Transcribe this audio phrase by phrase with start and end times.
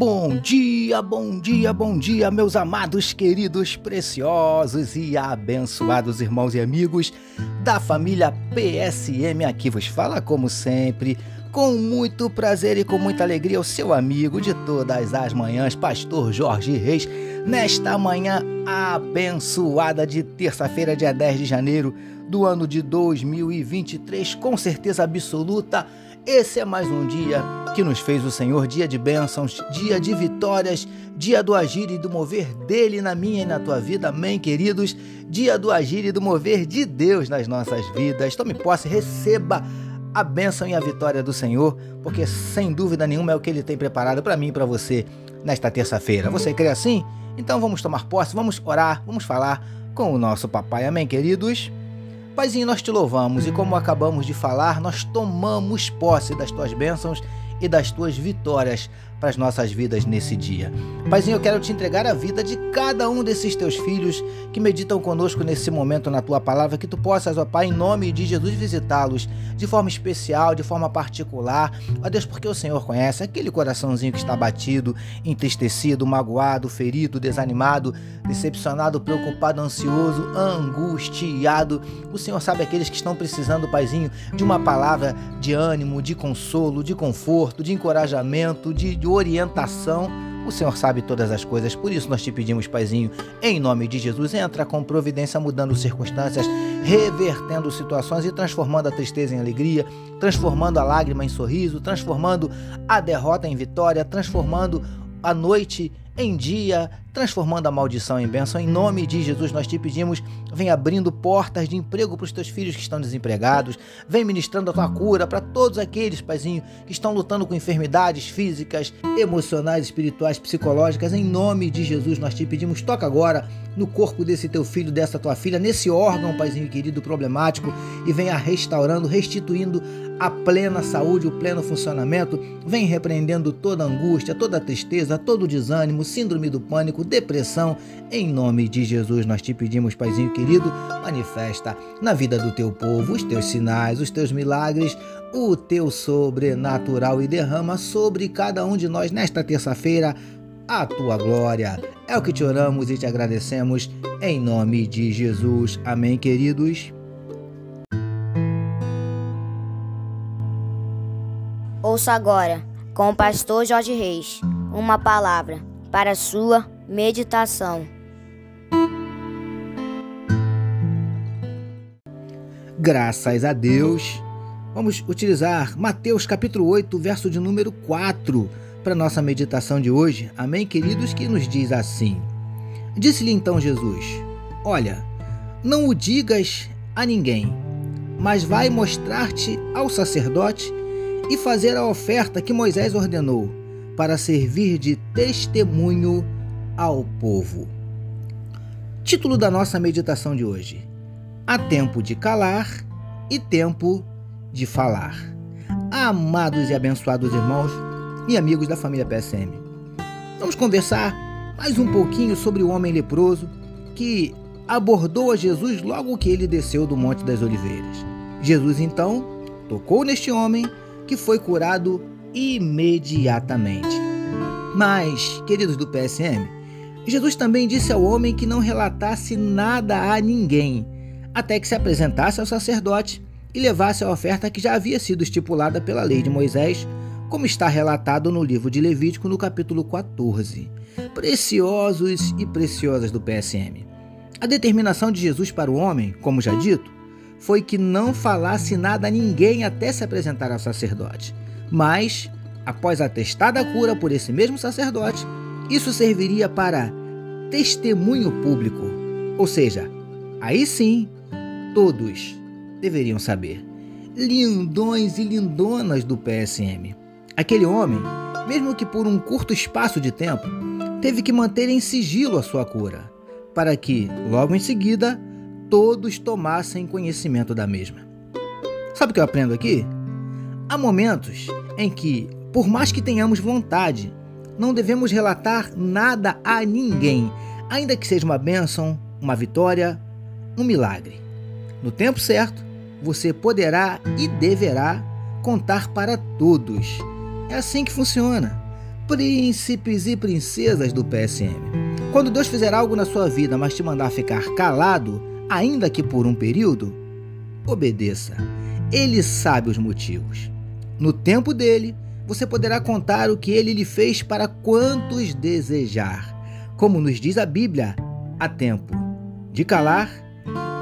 [0.00, 7.12] Bom dia, bom dia, bom dia, meus amados, queridos, preciosos e abençoados irmãos e amigos
[7.62, 9.44] da família PSM.
[9.44, 11.18] Aqui vos fala, como sempre,
[11.52, 16.32] com muito prazer e com muita alegria, o seu amigo de todas as manhãs, Pastor
[16.32, 17.06] Jorge Reis,
[17.44, 21.94] nesta manhã abençoada de terça-feira, dia 10 de janeiro
[22.26, 25.86] do ano de 2023, com certeza absoluta
[26.26, 27.42] esse é mais um dia
[27.74, 31.98] que nos fez o Senhor, dia de bênçãos, dia de vitórias, dia do agir e
[31.98, 34.08] do mover dele na minha e na tua vida.
[34.08, 34.96] Amém, queridos?
[35.28, 38.34] Dia do agir e do mover de Deus nas nossas vidas.
[38.34, 39.64] Tome posse, receba
[40.12, 43.62] a bênção e a vitória do Senhor, porque sem dúvida nenhuma é o que ele
[43.62, 45.06] tem preparado para mim e para você
[45.44, 46.30] nesta terça-feira.
[46.30, 47.04] Você crê assim?
[47.38, 50.86] Então vamos tomar posse, vamos orar, vamos falar com o nosso papai.
[50.86, 51.70] Amém, queridos?
[52.40, 57.22] Paizinho, nós te louvamos e, como acabamos de falar, nós tomamos posse das tuas bênçãos
[57.60, 58.88] e das tuas vitórias
[59.20, 60.72] para as nossas vidas nesse dia.
[61.08, 64.98] Paizinho, eu quero te entregar a vida de cada um desses teus filhos que meditam
[64.98, 68.54] conosco nesse momento na tua palavra, que tu possas, ó Pai, em nome de Jesus,
[68.54, 71.78] visitá-los de forma especial, de forma particular.
[72.02, 77.94] Ó Deus, porque o Senhor conhece aquele coraçãozinho que está batido, entristecido, magoado, ferido, desanimado,
[78.26, 81.82] decepcionado, preocupado, ansioso, angustiado.
[82.12, 86.82] O Senhor sabe aqueles que estão precisando, Paizinho, de uma palavra de ânimo, de consolo,
[86.82, 90.10] de conforto, de encorajamento, de, de orientação.
[90.46, 93.10] O Senhor sabe todas as coisas, por isso nós te pedimos, Paizinho,
[93.42, 96.46] em nome de Jesus, entra com providência, mudando circunstâncias,
[96.82, 99.84] revertendo situações e transformando a tristeza em alegria,
[100.18, 102.50] transformando a lágrima em sorriso, transformando
[102.88, 104.82] a derrota em vitória, transformando
[105.22, 108.60] a noite em dia, transformando a maldição em bênção.
[108.60, 110.22] Em nome de Jesus, nós te pedimos,
[110.52, 113.78] vem abrindo portas de emprego para os teus filhos que estão desempregados,
[114.08, 118.92] vem ministrando a tua cura para todos aqueles, paizinho, que estão lutando com enfermidades físicas,
[119.18, 121.12] emocionais, espirituais, psicológicas.
[121.12, 125.18] Em nome de Jesus, nós te pedimos, toca agora no corpo desse teu filho, dessa
[125.18, 127.72] tua filha, nesse órgão, paizinho querido, problemático,
[128.06, 129.82] e venha restaurando, restituindo
[130.18, 136.50] a plena saúde, o pleno funcionamento, vem repreendendo toda angústia, toda tristeza, todo desânimo, síndrome
[136.50, 137.76] do pânico, depressão.
[138.10, 140.72] Em nome de Jesus, nós te pedimos, Paizinho querido,
[141.02, 144.96] manifesta na vida do teu povo os teus sinais, os teus milagres,
[145.32, 150.14] o teu sobrenatural e derrama sobre cada um de nós nesta terça-feira
[150.66, 151.80] a tua glória.
[152.06, 153.90] É o que te oramos e te agradecemos
[154.20, 155.80] em nome de Jesus.
[155.84, 156.92] Amém, queridos.
[161.82, 162.62] Ouça agora,
[162.94, 164.40] com o pastor Jorge Reis,
[164.72, 167.86] uma palavra para sua Meditação.
[172.78, 174.22] Graças a Deus.
[174.74, 178.48] Vamos utilizar Mateus capítulo 8, verso de número 4
[178.82, 180.30] para nossa meditação de hoje.
[180.36, 182.20] Amém, queridos, que nos diz assim:
[182.96, 184.04] Disse-lhe então Jesus:
[184.64, 185.04] Olha,
[185.62, 187.52] não o digas a ninguém,
[188.18, 190.72] mas vai mostrar-te ao sacerdote
[191.28, 193.59] e fazer a oferta que Moisés ordenou,
[194.00, 196.24] para servir de testemunho
[196.74, 197.68] ao povo.
[199.04, 200.88] Título da nossa meditação de hoje:
[201.46, 202.82] Há tempo de calar
[203.30, 204.02] e tempo
[204.54, 205.14] de falar.
[205.90, 207.70] Amados e abençoados irmãos
[208.26, 209.52] e amigos da família PSM,
[210.38, 211.14] vamos conversar
[211.58, 213.50] mais um pouquinho sobre o homem leproso
[213.94, 214.34] que
[214.66, 217.98] abordou a Jesus logo que ele desceu do Monte das Oliveiras.
[218.40, 219.22] Jesus então
[219.68, 220.64] tocou neste homem
[221.06, 222.00] que foi curado
[222.34, 223.88] imediatamente.
[224.74, 226.48] Mas, queridos do PSM,
[227.06, 230.86] Jesus também disse ao homem que não relatasse nada a ninguém,
[231.34, 235.80] até que se apresentasse ao sacerdote e levasse a oferta que já havia sido estipulada
[235.80, 236.86] pela lei de Moisés,
[237.28, 240.70] como está relatado no livro de Levítico, no capítulo 14.
[241.14, 243.86] Preciosos e preciosas do PSM.
[244.40, 246.90] A determinação de Jesus para o homem, como já dito,
[247.38, 251.34] foi que não falasse nada a ninguém até se apresentar ao sacerdote.
[251.70, 252.30] Mas,
[252.66, 255.24] após atestada a cura por esse mesmo sacerdote,
[255.70, 256.92] isso serviria para
[257.50, 258.84] testemunho público,
[259.38, 259.90] ou seja,
[260.40, 261.08] aí sim
[261.74, 262.36] todos
[262.80, 263.64] deveriam saber.
[264.16, 266.94] Lindões e lindonas do PSM.
[267.36, 268.00] Aquele homem,
[268.48, 270.42] mesmo que por um curto espaço de tempo,
[271.00, 273.10] teve que manter em sigilo a sua cura,
[273.54, 275.20] para que, logo em seguida,
[275.70, 278.00] todos tomassem conhecimento da mesma.
[278.94, 279.86] Sabe o que eu aprendo aqui?
[280.70, 284.14] Há momentos em que, por mais que tenhamos vontade
[284.56, 287.28] não devemos relatar nada a ninguém,
[287.68, 290.00] ainda que seja uma bênção, uma vitória,
[290.56, 291.20] um milagre.
[291.82, 292.62] No tempo certo,
[293.02, 295.02] você poderá e deverá
[295.42, 296.98] contar para todos.
[297.48, 298.56] É assim que funciona.
[299.08, 301.58] príncipes e princesas do PSM.
[302.12, 306.28] Quando Deus fizer algo na sua vida, mas te mandar ficar calado, ainda que por
[306.28, 306.94] um período,
[307.66, 308.36] obedeça.
[308.92, 310.48] Ele sabe os motivos.
[311.00, 316.36] No tempo dele, você poderá contar o que ele lhe fez para quantos desejar.
[316.76, 317.96] Como nos diz a Bíblia,
[318.38, 318.94] há tempo
[319.50, 320.10] de calar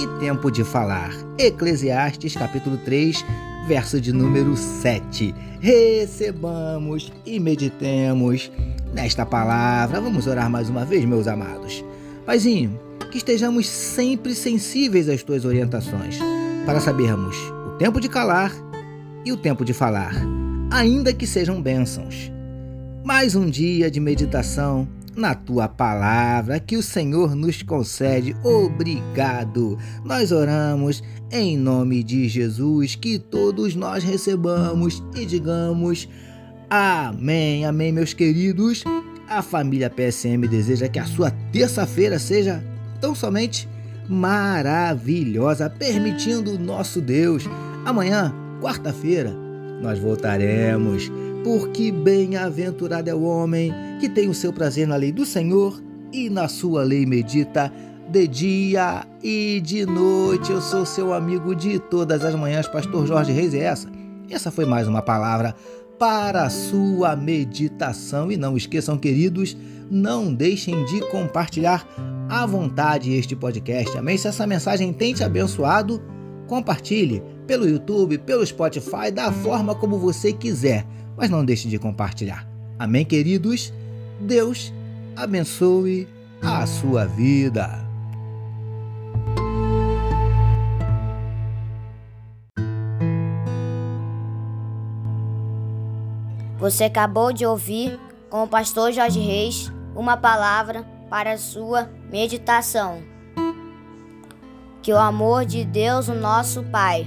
[0.00, 1.10] e tempo de falar.
[1.36, 3.24] Eclesiastes capítulo 3,
[3.66, 5.34] verso de número 7.
[5.60, 8.52] Recebamos e meditemos
[8.94, 10.00] nesta palavra.
[10.00, 11.84] Vamos orar mais uma vez, meus amados.
[12.24, 12.78] Paizinho,
[13.10, 16.20] que estejamos sempre sensíveis às tuas orientações,
[16.64, 18.63] para sabermos o tempo de calar
[19.24, 20.14] e o tempo de falar,
[20.70, 22.30] ainda que sejam bênçãos.
[23.04, 28.36] Mais um dia de meditação na tua palavra que o Senhor nos concede.
[28.42, 29.78] Obrigado.
[30.04, 36.08] Nós oramos em nome de Jesus, que todos nós recebamos e digamos
[36.68, 37.64] amém.
[37.64, 38.84] Amém, meus queridos.
[39.28, 42.62] A família PSM deseja que a sua terça-feira seja
[43.00, 43.68] tão somente
[44.08, 47.44] maravilhosa, permitindo o nosso Deus.
[47.84, 49.30] Amanhã, quarta-feira,
[49.82, 51.12] nós voltaremos
[51.44, 53.70] porque bem-aventurado é o homem
[54.00, 55.78] que tem o seu prazer na lei do Senhor
[56.10, 57.70] e na sua lei medita
[58.08, 60.50] de dia e de noite.
[60.50, 63.86] Eu sou seu amigo de todas as manhãs, Pastor Jorge Reis, e essa,
[64.30, 65.54] essa foi mais uma palavra
[65.98, 68.32] para a sua meditação.
[68.32, 69.54] E não esqueçam, queridos,
[69.90, 71.86] não deixem de compartilhar
[72.30, 73.94] à vontade este podcast.
[73.98, 74.16] Amém?
[74.16, 76.00] Se essa mensagem tem te abençoado,
[76.46, 80.86] compartilhe pelo YouTube, pelo Spotify, da forma como você quiser
[81.16, 82.46] mas não deixe de compartilhar.
[82.78, 83.72] Amém, queridos?
[84.20, 84.72] Deus
[85.16, 86.08] abençoe
[86.42, 87.82] a sua vida.
[96.58, 97.98] Você acabou de ouvir
[98.30, 103.02] com o pastor Jorge Reis uma palavra para a sua meditação.
[104.82, 107.06] Que o amor de Deus, o nosso Pai,